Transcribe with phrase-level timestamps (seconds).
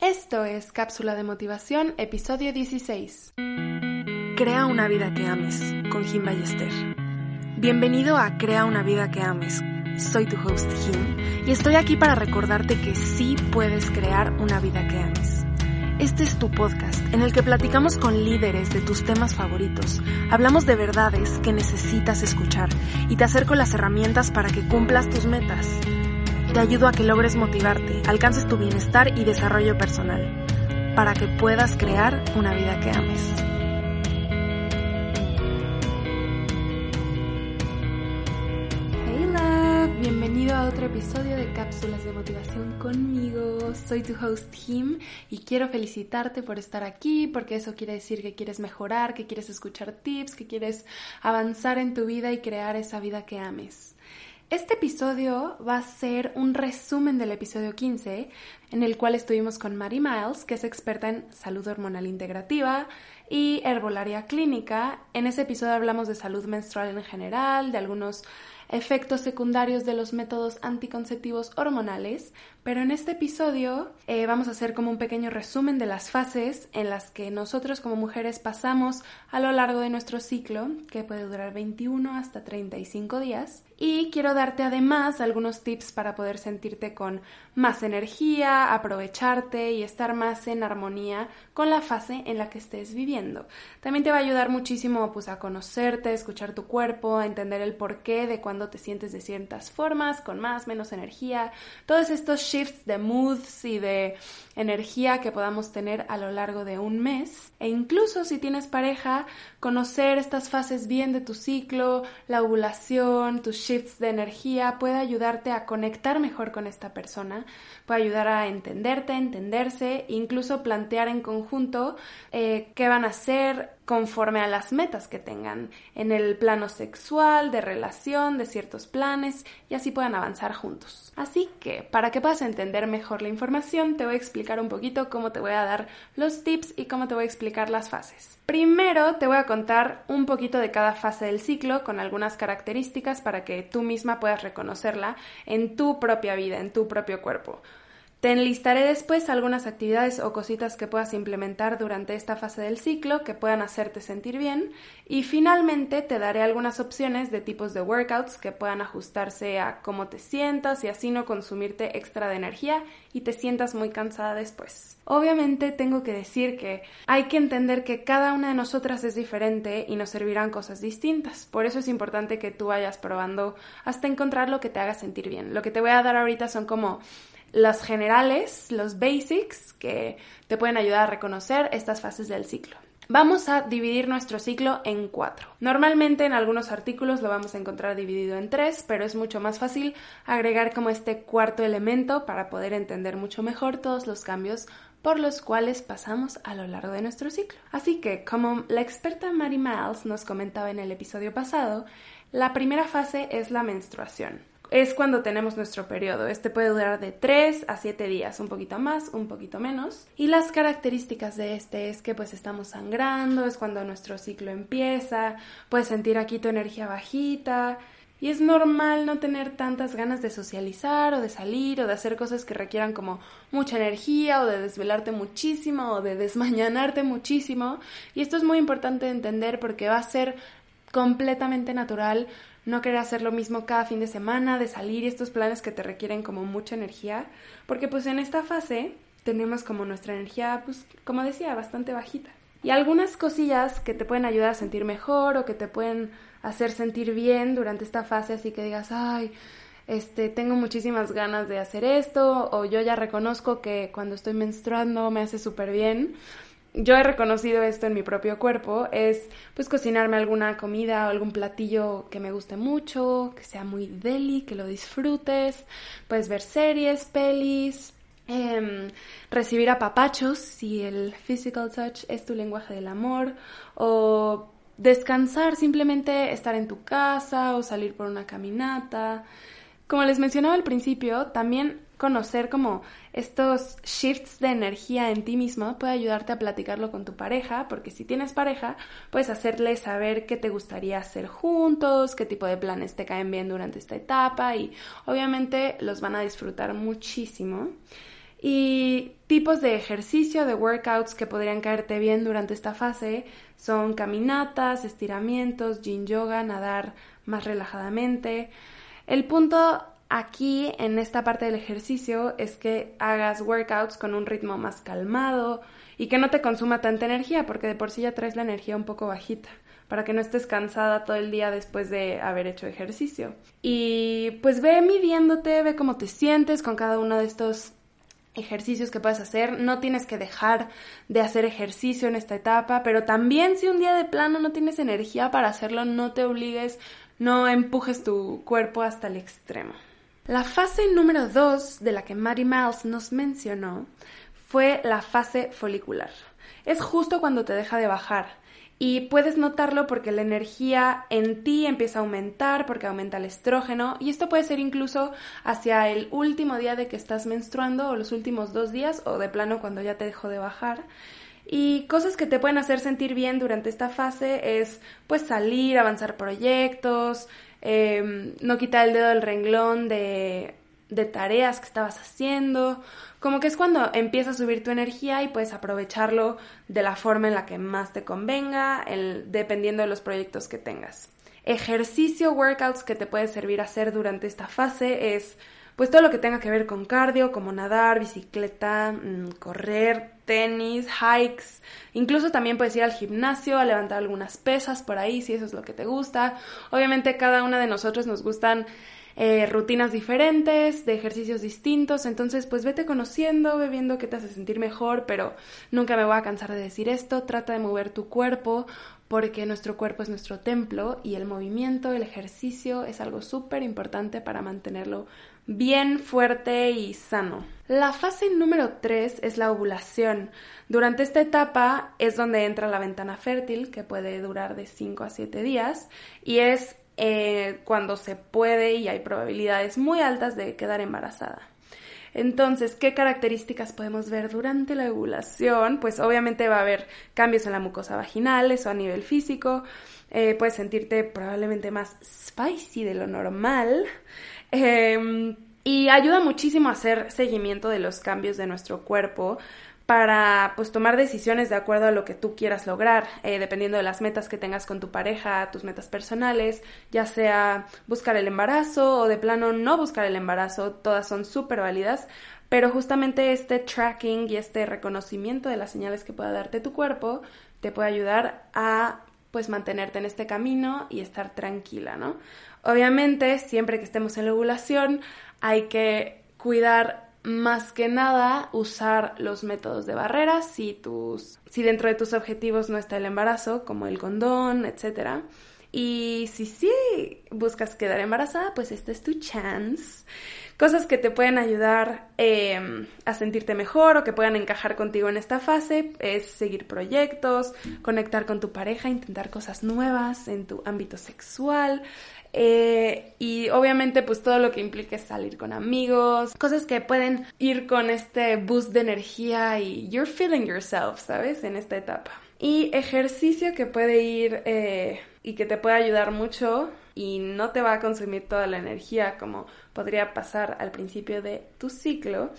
[0.00, 3.34] Esto es Cápsula de Motivación, episodio 16.
[4.36, 6.70] Crea una vida que ames, con Jim Ballester.
[7.58, 9.62] Bienvenido a Crea una vida que ames.
[9.98, 14.86] Soy tu host Jim y estoy aquí para recordarte que sí puedes crear una vida
[14.86, 15.44] que ames.
[15.98, 20.66] Este es tu podcast en el que platicamos con líderes de tus temas favoritos, hablamos
[20.66, 22.68] de verdades que necesitas escuchar
[23.08, 25.66] y te acerco las herramientas para que cumplas tus metas
[26.56, 30.46] te ayudo a que logres motivarte, alcances tu bienestar y desarrollo personal,
[30.96, 33.20] para que puedas crear una vida que ames.
[39.04, 43.74] Hey love, bienvenido a otro episodio de Cápsulas de Motivación conmigo.
[43.86, 44.98] Soy tu host Kim
[45.28, 49.50] y quiero felicitarte por estar aquí porque eso quiere decir que quieres mejorar, que quieres
[49.50, 50.86] escuchar tips, que quieres
[51.20, 53.95] avanzar en tu vida y crear esa vida que ames.
[54.48, 58.30] Este episodio va a ser un resumen del episodio 15,
[58.70, 62.86] en el cual estuvimos con Mary Miles, que es experta en salud hormonal integrativa
[63.28, 65.00] y herbolaria clínica.
[65.14, 68.22] En ese episodio hablamos de salud menstrual en general, de algunos
[68.68, 72.32] efectos secundarios de los métodos anticonceptivos hormonales,
[72.66, 76.68] pero en este episodio eh, vamos a hacer como un pequeño resumen de las fases
[76.72, 81.26] en las que nosotros como mujeres pasamos a lo largo de nuestro ciclo, que puede
[81.26, 83.62] durar 21 hasta 35 días.
[83.78, 87.20] Y quiero darte además algunos tips para poder sentirte con
[87.54, 92.94] más energía, aprovecharte y estar más en armonía con la fase en la que estés
[92.94, 93.46] viviendo.
[93.80, 97.76] También te va a ayudar muchísimo pues, a conocerte, escuchar tu cuerpo, a entender el
[97.76, 101.52] porqué de cuando te sientes de ciertas formas, con más, menos energía.
[101.86, 104.16] Todos estos shifts de moods y de
[104.56, 107.52] energía que podamos tener a lo largo de un mes.
[107.60, 109.26] E incluso si tienes pareja,
[109.60, 115.52] conocer estas fases bien de tu ciclo, la ovulación, tus shifts de energía, puede ayudarte
[115.52, 117.46] a conectar mejor con esta persona,
[117.84, 121.96] puede ayudar a entenderte, entenderse, incluso plantear en conjunto
[122.32, 127.52] eh, qué van a hacer, conforme a las metas que tengan en el plano sexual,
[127.52, 131.12] de relación, de ciertos planes y así puedan avanzar juntos.
[131.16, 135.10] Así que, para que puedas entender mejor la información, te voy a explicar un poquito
[135.10, 138.38] cómo te voy a dar los tips y cómo te voy a explicar las fases.
[138.46, 143.20] Primero te voy a contar un poquito de cada fase del ciclo con algunas características
[143.20, 147.60] para que tú misma puedas reconocerla en tu propia vida, en tu propio cuerpo.
[148.20, 153.22] Te enlistaré después algunas actividades o cositas que puedas implementar durante esta fase del ciclo
[153.24, 154.72] que puedan hacerte sentir bien
[155.06, 160.08] y finalmente te daré algunas opciones de tipos de workouts que puedan ajustarse a cómo
[160.08, 162.82] te sientas y así no consumirte extra de energía
[163.12, 164.96] y te sientas muy cansada después.
[165.04, 169.84] Obviamente tengo que decir que hay que entender que cada una de nosotras es diferente
[169.86, 171.46] y nos servirán cosas distintas.
[171.46, 175.28] Por eso es importante que tú vayas probando hasta encontrar lo que te haga sentir
[175.28, 175.54] bien.
[175.54, 176.98] Lo que te voy a dar ahorita son como
[177.56, 182.76] las generales, los basics que te pueden ayudar a reconocer estas fases del ciclo.
[183.08, 185.48] Vamos a dividir nuestro ciclo en cuatro.
[185.58, 189.58] Normalmente en algunos artículos lo vamos a encontrar dividido en tres, pero es mucho más
[189.58, 189.94] fácil
[190.26, 194.66] agregar como este cuarto elemento para poder entender mucho mejor todos los cambios
[195.00, 197.58] por los cuales pasamos a lo largo de nuestro ciclo.
[197.72, 201.86] Así que, como la experta Mary Miles nos comentaba en el episodio pasado,
[202.32, 206.26] la primera fase es la menstruación es cuando tenemos nuestro periodo.
[206.26, 210.06] Este puede durar de 3 a 7 días, un poquito más, un poquito menos.
[210.16, 215.36] Y las características de este es que pues estamos sangrando, es cuando nuestro ciclo empieza,
[215.68, 217.78] puedes sentir aquí tu energía bajita.
[218.18, 222.16] Y es normal no tener tantas ganas de socializar o de salir o de hacer
[222.16, 223.20] cosas que requieran como
[223.52, 227.78] mucha energía o de desvelarte muchísimo o de desmañanarte muchísimo.
[228.14, 230.36] Y esto es muy importante entender porque va a ser
[230.92, 232.26] completamente natural
[232.66, 235.72] no querer hacer lo mismo cada fin de semana, de salir y estos planes que
[235.72, 237.26] te requieren como mucha energía,
[237.66, 238.92] porque pues en esta fase
[239.22, 242.30] tenemos como nuestra energía, pues como decía, bastante bajita.
[242.62, 246.10] Y algunas cosillas que te pueden ayudar a sentir mejor o que te pueden
[246.42, 249.32] hacer sentir bien durante esta fase, así que digas, ay,
[249.86, 255.10] este, tengo muchísimas ganas de hacer esto, o yo ya reconozco que cuando estoy menstruando
[255.12, 256.16] me hace súper bien
[256.76, 261.32] yo he reconocido esto en mi propio cuerpo, es pues cocinarme alguna comida o algún
[261.32, 265.64] platillo que me guste mucho, que sea muy deli, que lo disfrutes,
[266.06, 267.92] puedes ver series, pelis,
[268.28, 268.90] Em,
[269.30, 273.34] recibir apapachos si el physical touch es tu lenguaje del amor
[273.76, 279.24] o descansar, simplemente estar en tu casa o salir por una caminata.
[279.86, 282.82] Como les mencionaba al principio, también conocer como
[283.12, 287.90] estos shifts de energía en ti mismo puede ayudarte a platicarlo con tu pareja, porque
[287.90, 288.76] si tienes pareja,
[289.10, 293.48] puedes hacerle saber qué te gustaría hacer juntos, qué tipo de planes te caen bien
[293.48, 294.72] durante esta etapa y
[295.06, 297.70] obviamente los van a disfrutar muchísimo.
[298.40, 303.24] Y tipos de ejercicio, de workouts que podrían caerte bien durante esta fase
[303.56, 306.94] son caminatas, estiramientos, yin yoga, nadar
[307.24, 308.50] más relajadamente.
[309.06, 314.58] El punto aquí en esta parte del ejercicio es que hagas workouts con un ritmo
[314.58, 315.62] más calmado
[315.98, 318.76] y que no te consuma tanta energía porque de por sí ya traes la energía
[318.76, 319.48] un poco bajita
[319.88, 323.34] para que no estés cansada todo el día después de haber hecho ejercicio.
[323.62, 327.72] Y pues ve midiéndote, ve cómo te sientes con cada uno de estos
[328.34, 329.60] ejercicios que puedes hacer.
[329.60, 330.68] No tienes que dejar
[331.08, 334.78] de hacer ejercicio en esta etapa, pero también si un día de plano no tienes
[334.78, 336.78] energía para hacerlo, no te obligues,
[337.18, 339.72] no empujes tu cuerpo hasta el extremo.
[340.28, 343.86] La fase número 2 de la que Mary Miles nos mencionó
[344.48, 346.10] fue la fase folicular.
[346.64, 348.26] Es justo cuando te deja de bajar
[348.76, 353.96] y puedes notarlo porque la energía en ti empieza a aumentar, porque aumenta el estrógeno,
[354.00, 355.12] y esto puede ser incluso
[355.44, 359.28] hacia el último día de que estás menstruando, o los últimos dos días, o de
[359.28, 360.82] plano cuando ya te dejó de bajar.
[361.46, 366.16] Y cosas que te pueden hacer sentir bien durante esta fase es pues salir, avanzar
[366.16, 367.28] proyectos,
[367.62, 370.54] em, no quitar el dedo del renglón de,
[370.88, 372.82] de tareas que estabas haciendo,
[373.20, 376.36] como que es cuando empieza a subir tu energía y puedes aprovecharlo
[376.68, 378.84] de la forma en la que más te convenga,
[379.26, 381.10] dependiendo de los proyectos que tengas.
[381.44, 385.36] Ejercicio, workouts que te puede servir hacer durante esta fase es
[385.76, 390.88] pues todo lo que tenga que ver con cardio, como nadar, bicicleta, mm, correr, tenis,
[390.88, 391.62] hikes,
[391.92, 395.52] incluso también puedes ir al gimnasio a levantar algunas pesas por ahí si eso es
[395.52, 396.38] lo que te gusta.
[396.70, 398.66] Obviamente cada una de nosotros nos gustan
[399.18, 404.28] eh, rutinas diferentes, de ejercicios distintos, entonces pues vete conociendo, ve viendo qué te hace
[404.28, 405.34] sentir mejor, pero
[405.70, 408.66] nunca me voy a cansar de decir esto, trata de mover tu cuerpo
[409.08, 414.20] porque nuestro cuerpo es nuestro templo y el movimiento, el ejercicio es algo súper importante
[414.20, 415.06] para mantenerlo
[415.46, 417.44] bien fuerte y sano.
[417.68, 420.30] La fase número 3 es la ovulación.
[420.68, 425.10] Durante esta etapa es donde entra la ventana fértil, que puede durar de 5 a
[425.10, 425.88] 7 días,
[426.22, 431.42] y es eh, cuando se puede y hay probabilidades muy altas de quedar embarazada.
[432.14, 435.80] Entonces, ¿qué características podemos ver durante la ovulación?
[435.80, 439.64] Pues obviamente va a haber cambios en la mucosa vaginal, eso a nivel físico.
[440.10, 443.84] Eh, puedes sentirte probablemente más spicy de lo normal.
[444.50, 449.38] Em, y ayuda muchísimo a hacer seguimiento de los cambios de nuestro cuerpo
[449.86, 453.84] para pues tomar decisiones de acuerdo a lo que tú quieras lograr, eh, dependiendo de
[453.84, 458.98] las metas que tengas con tu pareja, tus metas personales, ya sea buscar el embarazo
[458.98, 462.08] o de plano no buscar el embarazo, todas son súper válidas,
[462.48, 467.22] pero justamente este tracking y este reconocimiento de las señales que pueda darte tu cuerpo
[467.60, 469.00] te puede ayudar a
[469.36, 472.16] pues mantenerte en este camino y estar tranquila, ¿no?
[472.62, 475.02] Obviamente, siempre que estemos en la ovulación,
[475.42, 481.90] hay que cuidar más que nada usar los métodos de barreras si tus si dentro
[481.90, 485.20] de tus objetivos no está el embarazo como el condón etcétera
[485.76, 486.70] y si sí
[487.30, 490.06] buscas quedar embarazada pues este es tu chance
[490.56, 495.18] cosas que te pueden ayudar em, a sentirte mejor o que puedan encajar contigo en
[495.18, 497.52] esta fase es seguir proyectos
[497.82, 501.82] conectar con tu pareja intentar cosas nuevas en tu ámbito sexual
[502.32, 507.66] eh, y obviamente pues todo lo que implique salir con amigos, cosas que pueden ir
[507.66, 511.44] con este boost de energía y you're feeling yourself, ¿sabes?
[511.44, 512.10] En esta etapa.
[512.38, 517.60] Y ejercicio que puede ir eh, y que te puede ayudar mucho y no te
[517.60, 522.30] va a consumir toda la energía como podría pasar al principio de tu ciclo,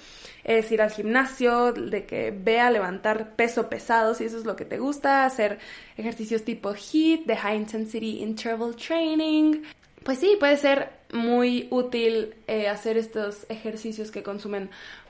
[0.46, 4.64] es ir al gimnasio, de que vea levantar peso pesado, si eso es lo que
[4.64, 5.60] te gusta, hacer
[5.98, 9.64] ejercicios tipo HIIT, de High Intensity Interval Training,
[10.08, 14.70] pues sí, puede ser muy útil eh, hacer estos ejercicios que consumen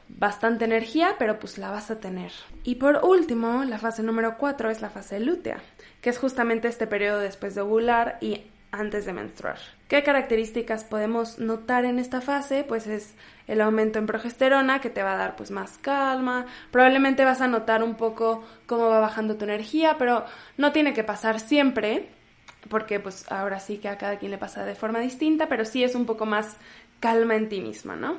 [0.09, 2.31] bastante energía, pero pues la vas a tener.
[2.63, 5.61] Y por último, la fase número 4 es la fase lútea,
[6.01, 9.59] que es justamente este periodo después de ovular y antes de menstruar.
[9.87, 12.63] ¿Qué características podemos notar en esta fase?
[12.67, 13.13] Pues es
[13.45, 17.47] el aumento en progesterona que te va a dar pues más calma, probablemente vas a
[17.47, 20.25] notar un poco cómo va bajando tu energía, pero
[20.57, 22.16] no tiene que pasar siempre
[22.69, 25.83] porque pues ahora sí que a cada quien le pasa de forma distinta, pero sí
[25.83, 26.57] es un poco más
[26.99, 28.17] calma en ti misma, ¿no?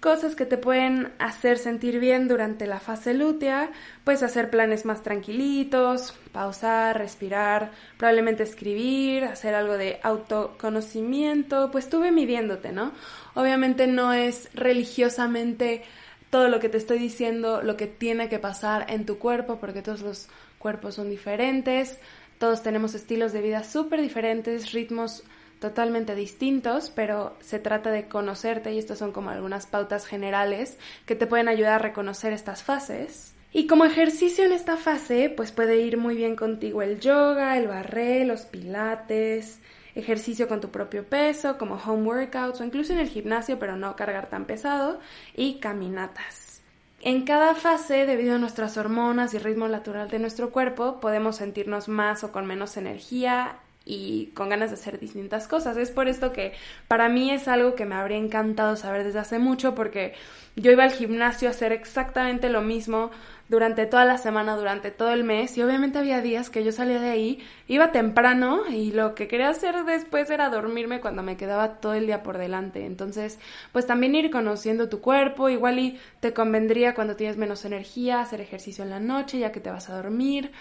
[0.00, 3.70] cosas que te pueden hacer sentir bien durante la fase lútea,
[4.04, 12.12] puedes hacer planes más tranquilitos, pausar, respirar, probablemente escribir, hacer algo de autoconocimiento, pues estuve
[12.12, 12.92] midiéndote, ¿no?
[13.34, 15.82] Obviamente no es religiosamente
[16.30, 19.82] todo lo que te estoy diciendo lo que tiene que pasar en tu cuerpo, porque
[19.82, 21.98] todos los cuerpos son diferentes,
[22.38, 25.24] todos tenemos estilos de vida súper diferentes, ritmos
[25.60, 31.16] totalmente distintos, pero se trata de conocerte y estas son como algunas pautas generales que
[31.16, 33.34] te pueden ayudar a reconocer estas fases.
[33.52, 37.66] Y como ejercicio en esta fase, pues puede ir muy bien contigo el yoga, el
[37.66, 39.58] barré, los pilates,
[39.94, 43.96] ejercicio con tu propio peso, como home workouts o incluso en el gimnasio, pero no
[43.96, 45.00] cargar tan pesado,
[45.34, 46.62] y caminatas.
[47.00, 51.88] En cada fase, debido a nuestras hormonas y ritmo natural de nuestro cuerpo, podemos sentirnos
[51.88, 55.76] más o con menos energía y con ganas de hacer distintas cosas.
[55.76, 56.54] Es por esto que
[56.88, 60.14] para mí es algo que me habría encantado saber desde hace mucho porque
[60.56, 63.10] yo iba al gimnasio a hacer exactamente lo mismo
[63.48, 67.00] durante toda la semana, durante todo el mes y obviamente había días que yo salía
[67.00, 71.80] de ahí, iba temprano y lo que quería hacer después era dormirme cuando me quedaba
[71.80, 72.84] todo el día por delante.
[72.84, 73.38] Entonces,
[73.72, 78.40] pues también ir conociendo tu cuerpo, igual y te convendría cuando tienes menos energía hacer
[78.40, 80.52] ejercicio en la noche ya que te vas a dormir.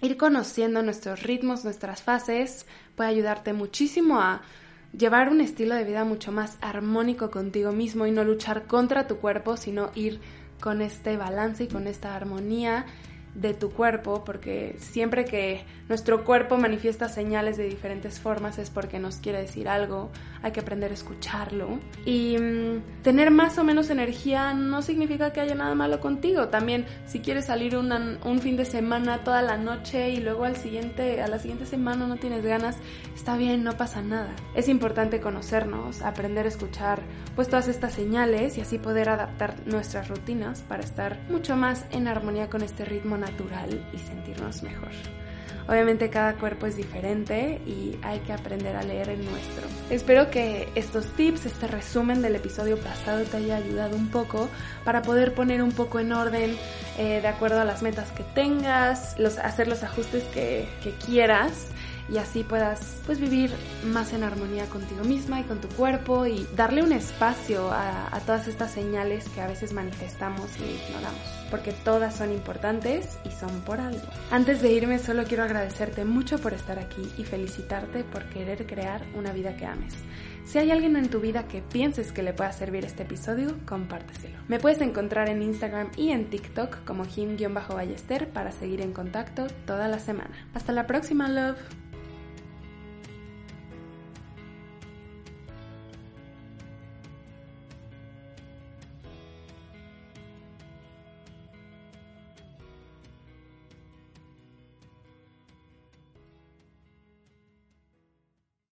[0.00, 4.42] Ir conociendo nuestros ritmos, nuestras fases, puede ayudarte muchísimo a
[4.96, 9.16] llevar un estilo de vida mucho más armónico contigo mismo y no luchar contra tu
[9.16, 10.20] cuerpo, sino ir
[10.60, 12.86] con este balance y con esta armonía
[13.40, 18.98] de tu cuerpo, porque siempre que nuestro cuerpo manifiesta señales de diferentes formas es porque
[18.98, 20.10] nos quiere decir algo,
[20.42, 21.78] hay que aprender a escucharlo.
[22.04, 26.48] Y mm, tener más o menos energía no significa que haya nada malo contigo.
[26.48, 31.22] También si quieres salir un fin de semana toda la noche y luego al siguiente,
[31.22, 32.76] a la siguiente semana no tienes ganas,
[33.14, 34.34] está bien, no pasa nada.
[34.54, 37.02] Es importante conocernos, aprender a escuchar
[37.36, 42.08] pues todas estas señales y así poder adaptar nuestras rutinas para estar mucho más en
[42.08, 43.27] armonía con este ritmo natural
[43.92, 44.90] y sentirnos mejor.
[45.68, 49.66] Obviamente cada cuerpo es diferente y hay que aprender a leer el nuestro.
[49.90, 54.48] Espero que estos tips, este resumen del episodio pasado te haya ayudado un poco
[54.84, 56.56] para poder poner un poco en orden
[56.96, 61.68] eh, de acuerdo a las metas que tengas, los, hacer los ajustes que, que quieras
[62.08, 63.50] y así puedas pues vivir
[63.84, 68.48] más en armonía contigo misma y con tu cuerpo y darle un espacio a, todas
[68.48, 73.80] estas señales que a veces manifestamos y ignoramos, porque todas son importantes y son por
[73.80, 74.06] algo.
[74.30, 79.06] Antes de irme solo quiero agradecerte mucho por estar aquí y felicitarte por querer crear
[79.14, 79.94] una vida que ames.
[80.44, 84.38] Si hay alguien en tu vida que pienses que le pueda servir este episodio, compárteselo.
[84.48, 89.88] Me puedes encontrar en Instagram y en TikTok como him-ballester para seguir en contacto toda
[89.88, 90.48] la semana.
[90.54, 91.58] Hasta la próxima, love.